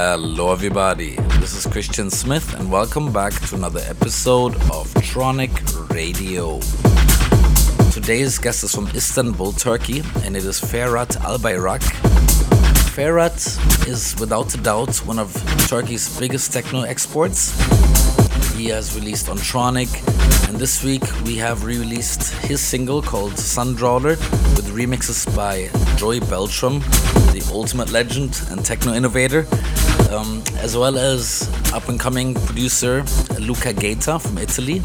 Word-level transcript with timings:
Hello, 0.00 0.52
everybody. 0.52 1.16
This 1.40 1.56
is 1.56 1.66
Christian 1.66 2.08
Smith, 2.08 2.54
and 2.54 2.70
welcome 2.70 3.12
back 3.12 3.32
to 3.48 3.56
another 3.56 3.80
episode 3.80 4.54
of 4.70 4.86
Tronic 5.02 5.50
Radio. 5.92 6.60
Today's 7.90 8.38
guest 8.38 8.62
is 8.62 8.72
from 8.72 8.86
Istanbul, 8.94 9.50
Turkey, 9.54 10.04
and 10.22 10.36
it 10.36 10.44
is 10.44 10.60
Ferhat 10.60 11.16
Albayrak. 11.22 11.80
Ferhat 12.94 13.88
is 13.88 14.14
without 14.20 14.54
a 14.54 14.58
doubt 14.58 14.94
one 14.98 15.18
of 15.18 15.34
Turkey's 15.66 16.16
biggest 16.16 16.52
techno 16.52 16.82
exports. 16.82 17.50
He 18.54 18.66
has 18.66 18.94
released 18.94 19.28
on 19.28 19.38
Tronic, 19.38 19.90
and 20.48 20.58
this 20.58 20.84
week 20.84 21.02
we 21.24 21.34
have 21.38 21.64
re 21.64 21.76
released 21.76 22.34
his 22.46 22.60
single 22.60 23.02
called 23.02 23.32
Sundrawler 23.32 24.16
with 24.54 24.67
remixes 24.78 25.26
by 25.34 25.68
Joey 25.96 26.20
Beltram, 26.20 26.80
the 27.32 27.42
ultimate 27.52 27.90
legend 27.90 28.40
and 28.50 28.64
techno 28.64 28.94
innovator, 28.94 29.44
um, 30.12 30.42
as 30.58 30.76
well 30.76 30.96
as 30.96 31.50
up 31.72 31.88
and 31.88 31.98
coming 31.98 32.34
producer 32.46 33.04
Luca 33.40 33.72
Gaeta 33.72 34.20
from 34.20 34.38
Italy. 34.38 34.80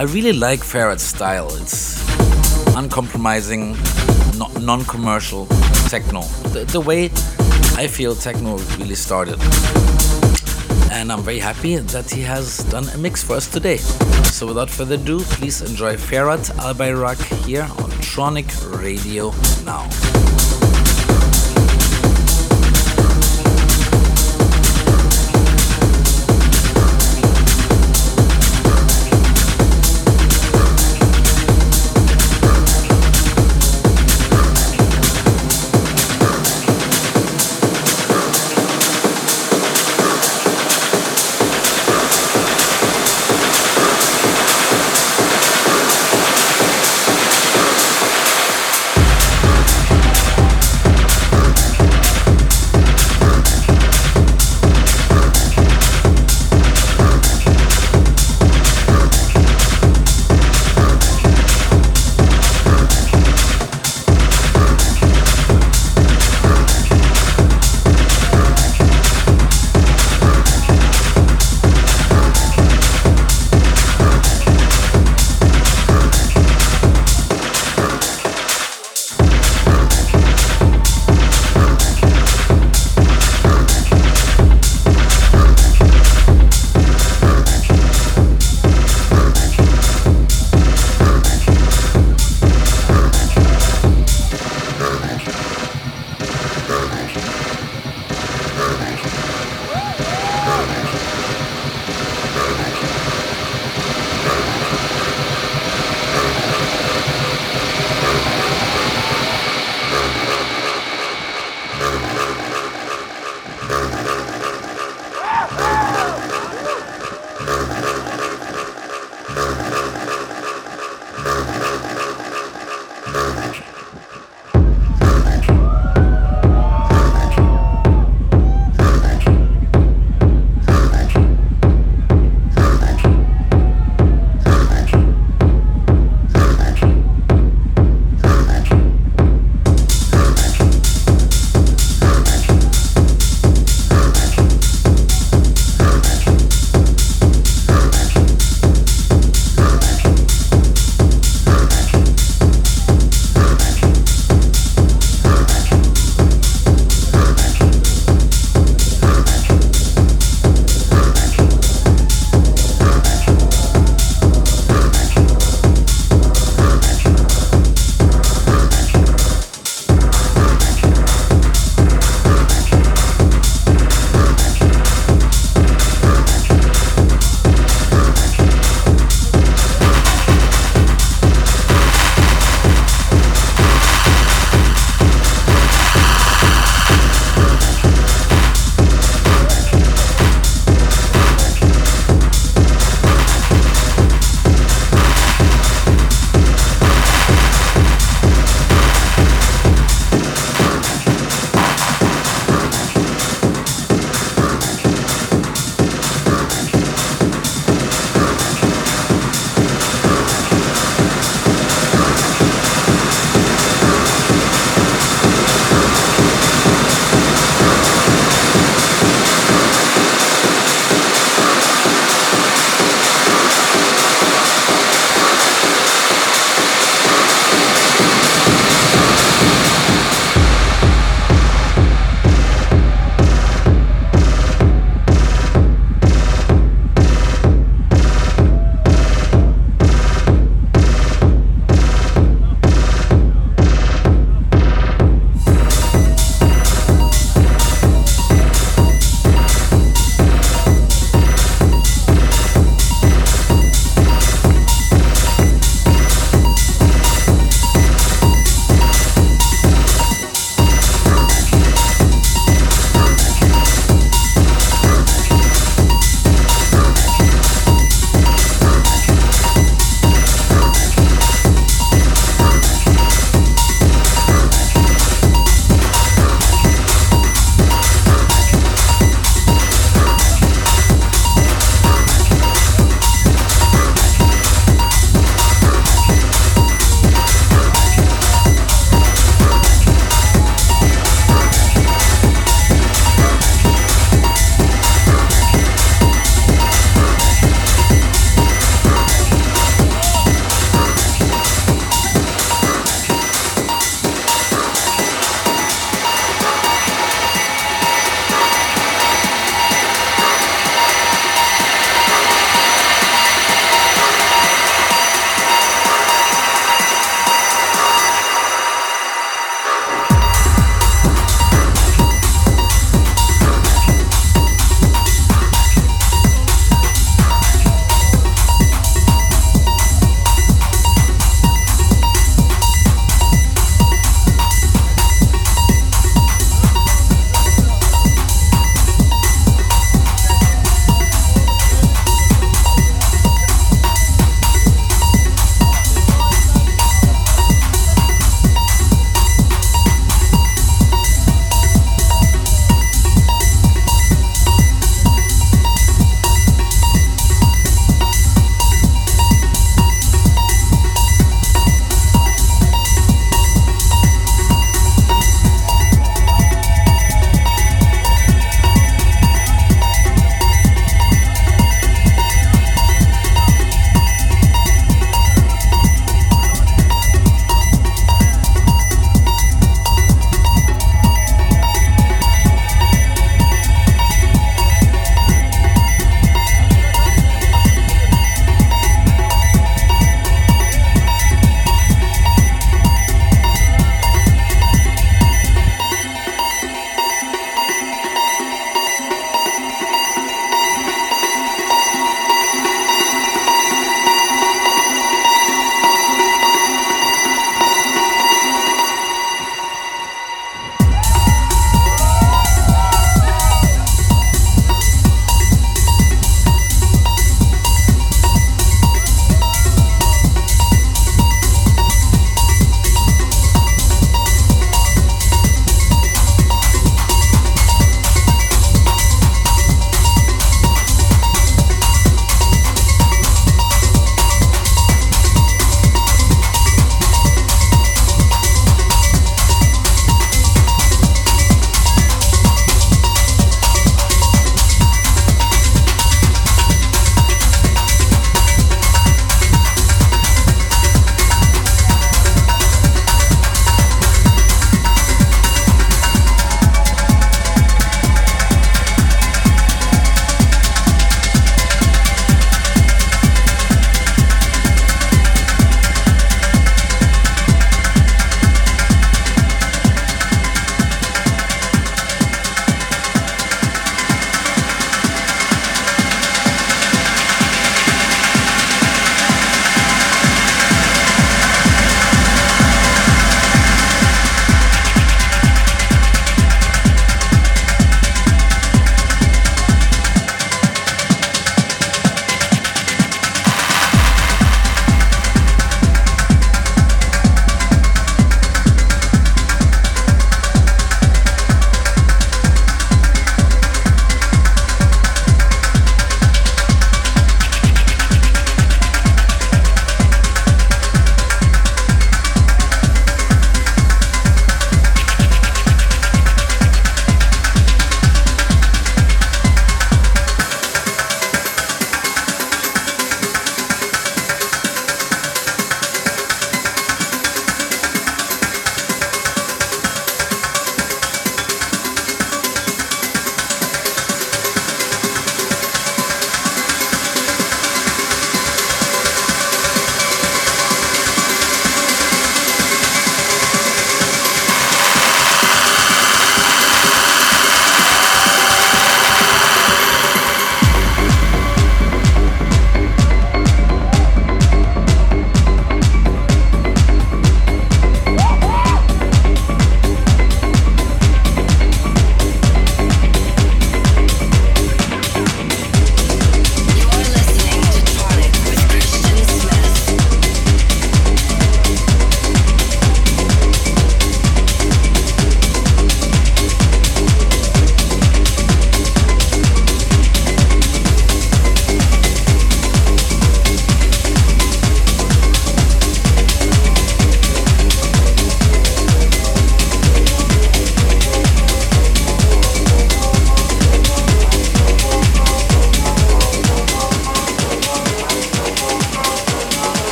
I 0.00 0.04
really 0.08 0.32
like 0.32 0.60
Ferhat's 0.60 1.02
style. 1.02 1.48
It's 1.60 2.00
uncompromising, 2.74 3.76
no- 4.38 4.52
non 4.60 4.84
commercial 4.86 5.46
techno. 5.88 6.22
The, 6.54 6.64
the 6.72 6.80
way 6.80 7.06
I 7.76 7.86
feel 7.86 8.14
techno 8.14 8.56
really 8.78 8.94
started. 8.94 9.38
And 10.90 11.12
I'm 11.12 11.22
very 11.22 11.38
happy 11.38 11.76
that 11.76 12.10
he 12.10 12.22
has 12.22 12.58
done 12.64 12.88
a 12.88 12.98
mix 12.98 13.22
for 13.22 13.36
us 13.36 13.46
today. 13.46 13.76
So 13.76 14.46
without 14.46 14.70
further 14.70 14.94
ado, 14.94 15.20
please 15.20 15.62
enjoy 15.62 15.96
Ferhat 15.96 16.50
Albayrak 16.56 17.20
here 17.44 17.62
on 17.62 17.90
Tronic 18.00 18.48
Radio 18.82 19.32
now. 19.64 19.88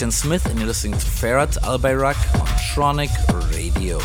Christian 0.00 0.28
Smith, 0.30 0.46
and 0.46 0.58
you're 0.58 0.66
listening 0.66 0.98
to 0.98 1.06
Ferhat 1.06 1.58
Albayrak 1.58 2.16
on 2.40 2.46
Tronic 2.72 3.10
Radio. 3.52 3.98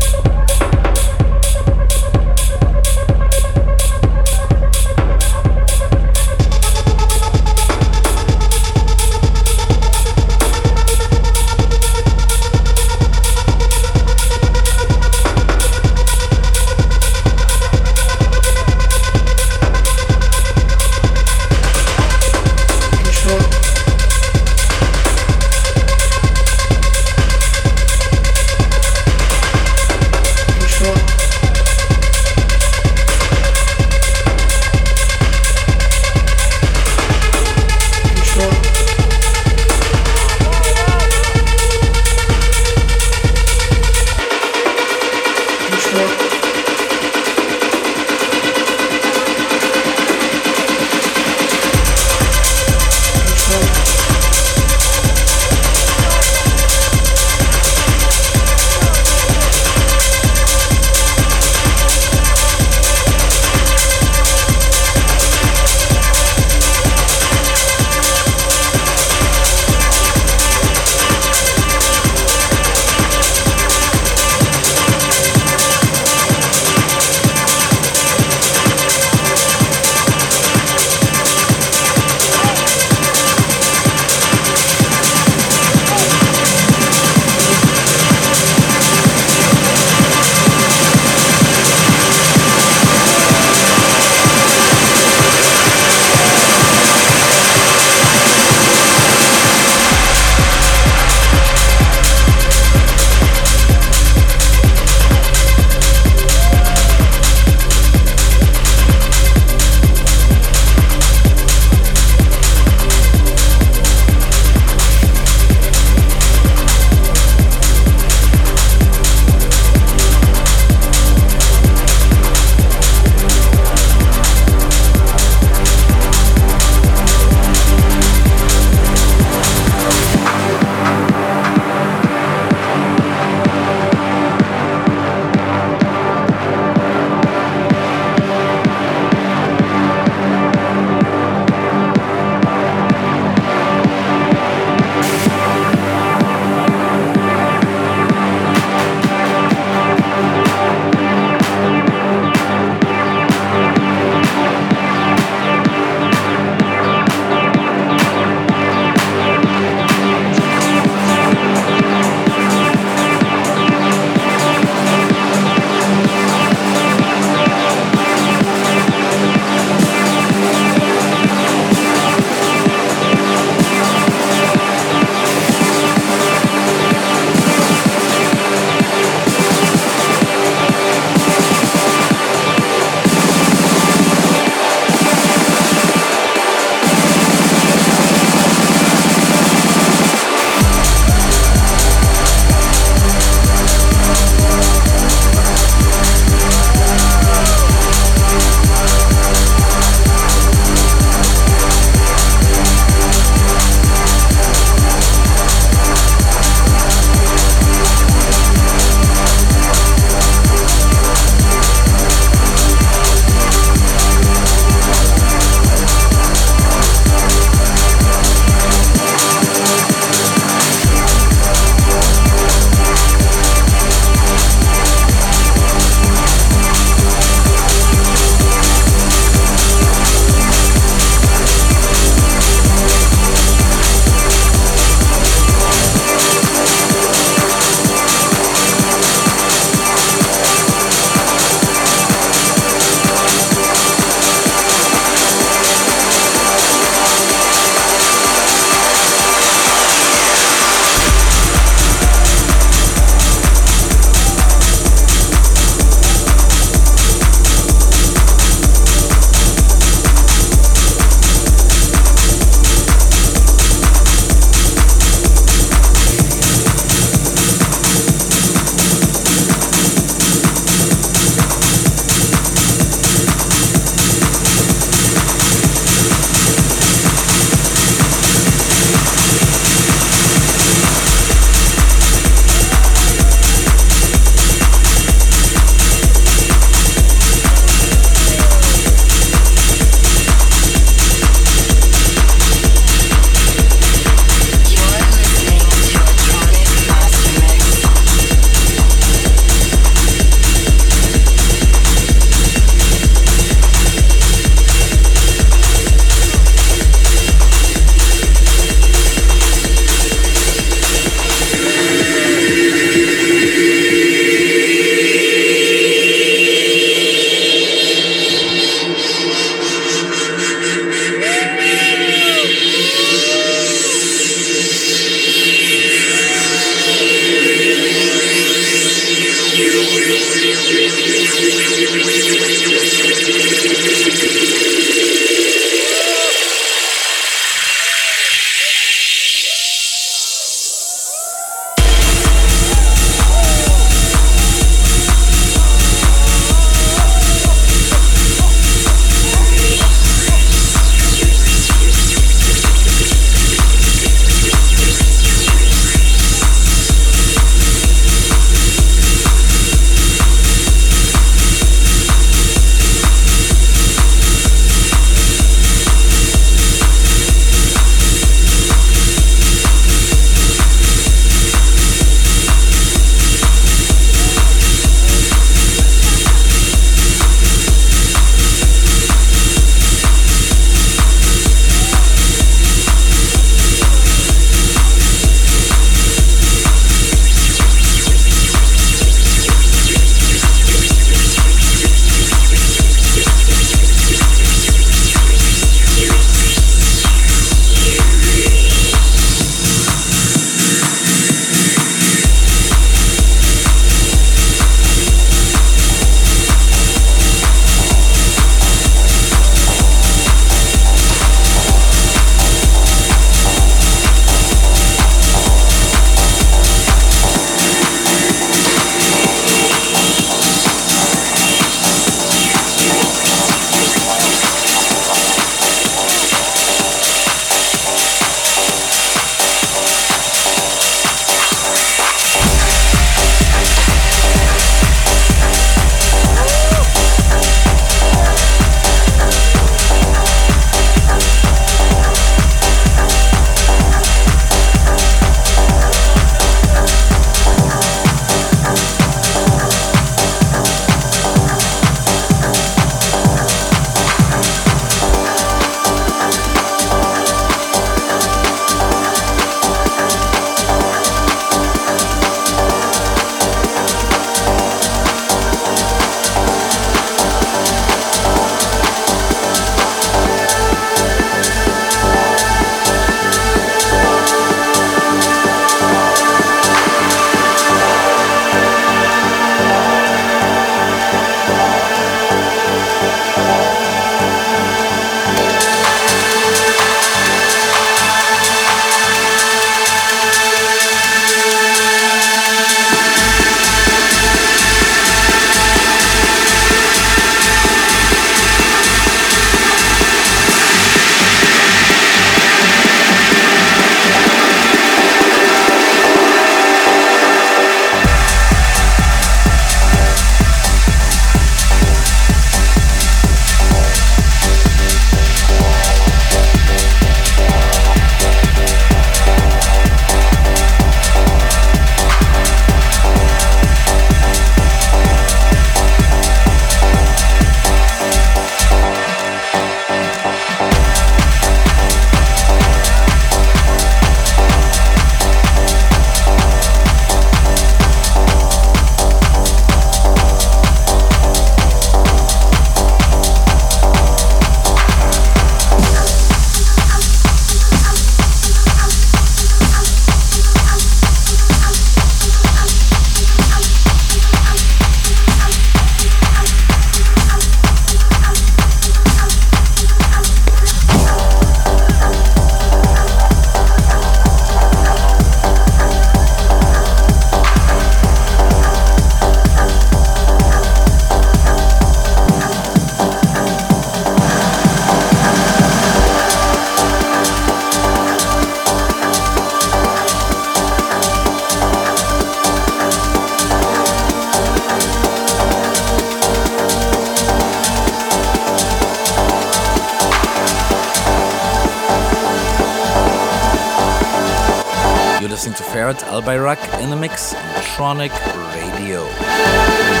Ferhat 595.91 596.07
Albayrak 596.07 596.81
in 596.81 596.89
the 596.89 596.95
mix 596.95 597.33
on 597.33 597.41
Tronic 597.75 598.11
Radio. 598.53 600.00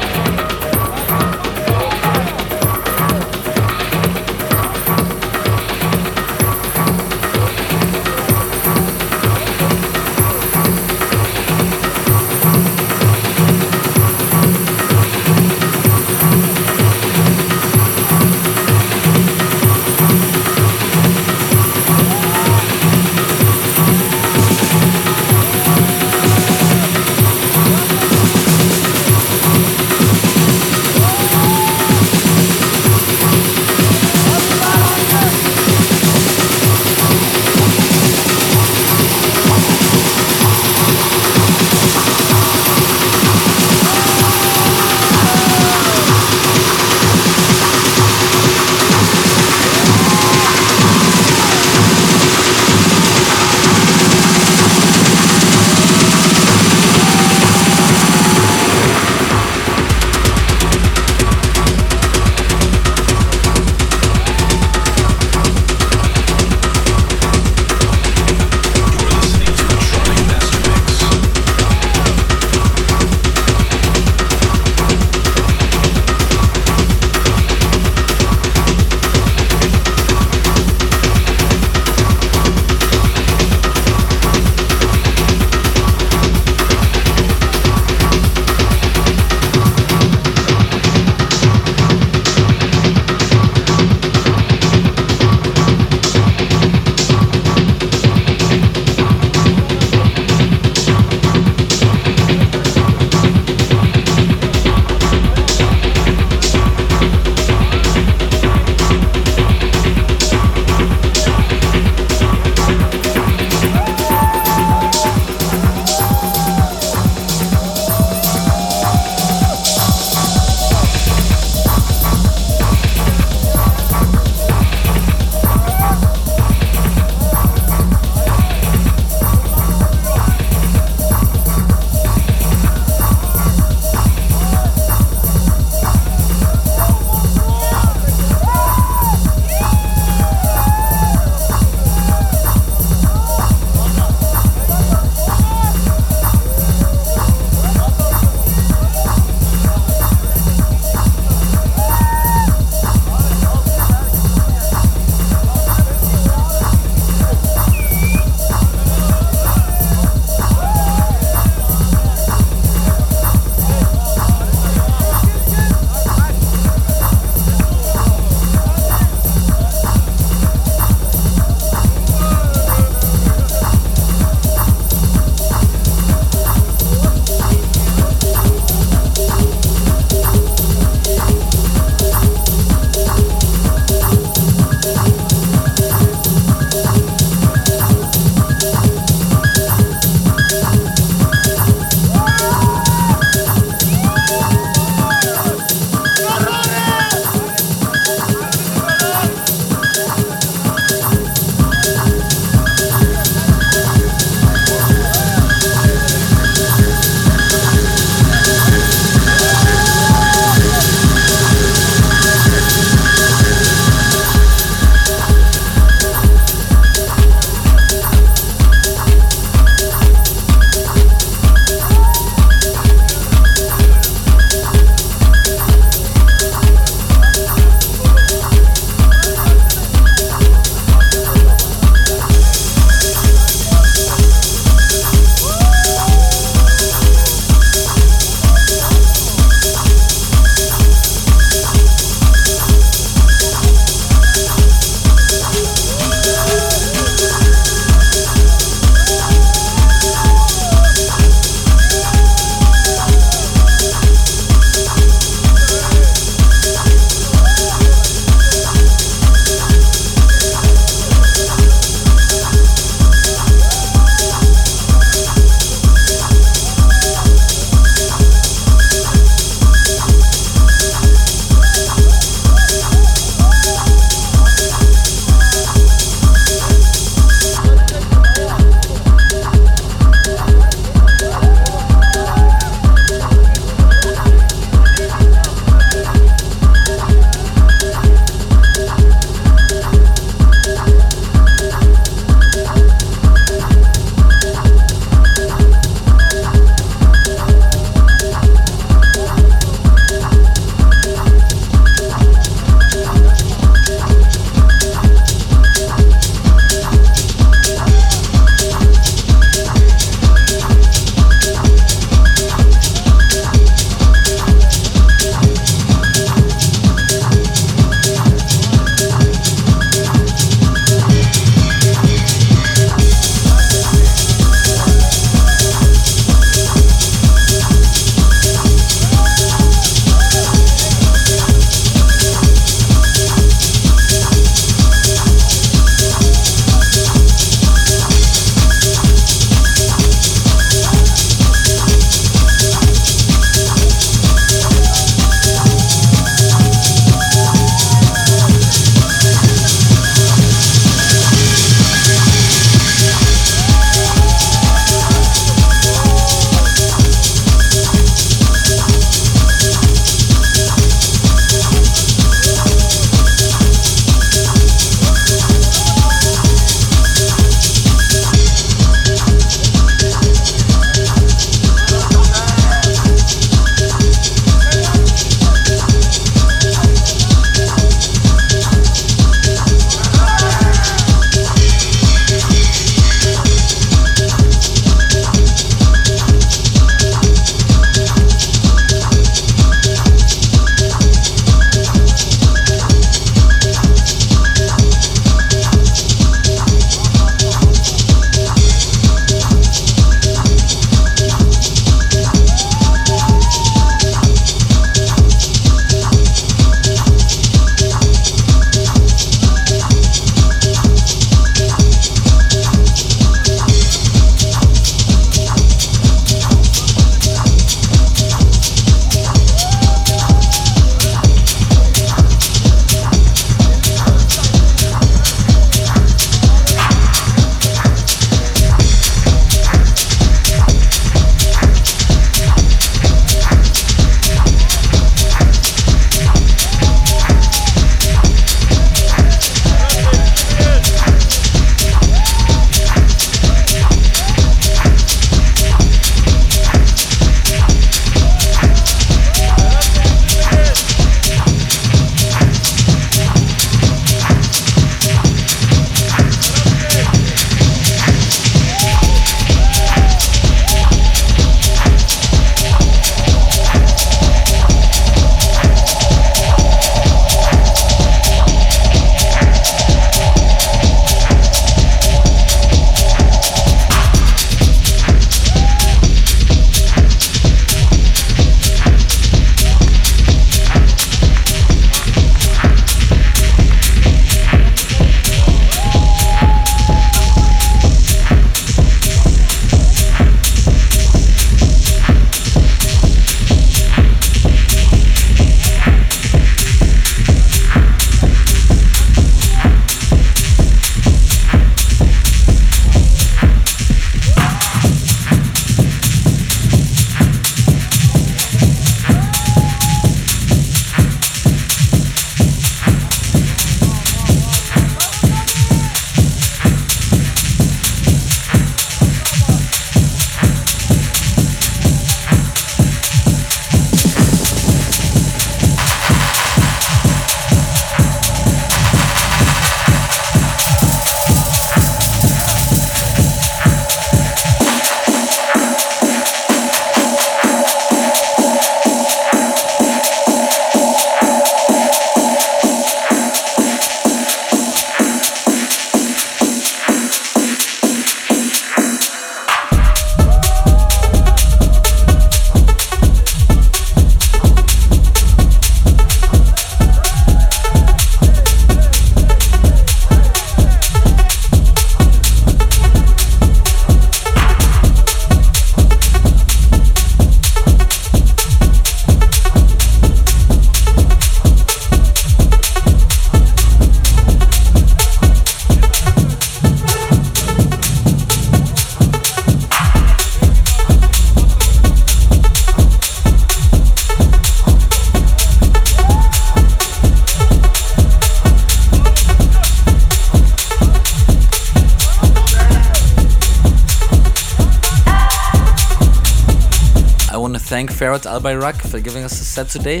Ferhat 598.08 598.40
Albayrak 598.40 598.80
for 598.88 599.00
giving 599.00 599.22
us 599.22 599.38
a 599.38 599.44
set 599.44 599.68
today. 599.68 600.00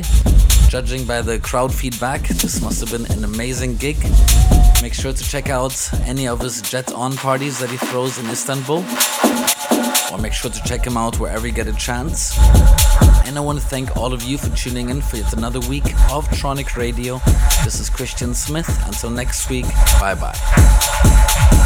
Judging 0.70 1.04
by 1.04 1.20
the 1.20 1.38
crowd 1.40 1.74
feedback, 1.74 2.22
this 2.28 2.62
must 2.62 2.80
have 2.80 2.90
been 2.90 3.04
an 3.14 3.22
amazing 3.22 3.76
gig. 3.76 3.98
Make 4.80 4.94
sure 4.94 5.12
to 5.12 5.22
check 5.22 5.50
out 5.50 5.76
any 6.06 6.26
of 6.26 6.40
his 6.40 6.62
Jet 6.62 6.90
On 6.92 7.14
parties 7.14 7.58
that 7.58 7.68
he 7.68 7.76
throws 7.76 8.18
in 8.18 8.24
Istanbul. 8.30 8.82
Or 10.10 10.16
make 10.16 10.32
sure 10.32 10.50
to 10.50 10.62
check 10.64 10.86
him 10.86 10.96
out 10.96 11.20
wherever 11.20 11.46
you 11.46 11.52
get 11.52 11.66
a 11.66 11.74
chance. 11.74 12.38
And 13.26 13.36
I 13.36 13.40
want 13.40 13.60
to 13.60 13.66
thank 13.66 13.94
all 13.94 14.14
of 14.14 14.22
you 14.22 14.38
for 14.38 14.48
tuning 14.56 14.88
in 14.88 15.02
for 15.02 15.18
yet 15.18 15.34
another 15.34 15.60
week 15.68 15.84
of 16.10 16.26
Tronic 16.28 16.78
Radio. 16.78 17.20
This 17.62 17.78
is 17.78 17.90
Christian 17.90 18.32
Smith. 18.32 18.70
Until 18.86 19.10
next 19.10 19.50
week, 19.50 19.66
bye 20.00 20.14
bye. 20.14 21.56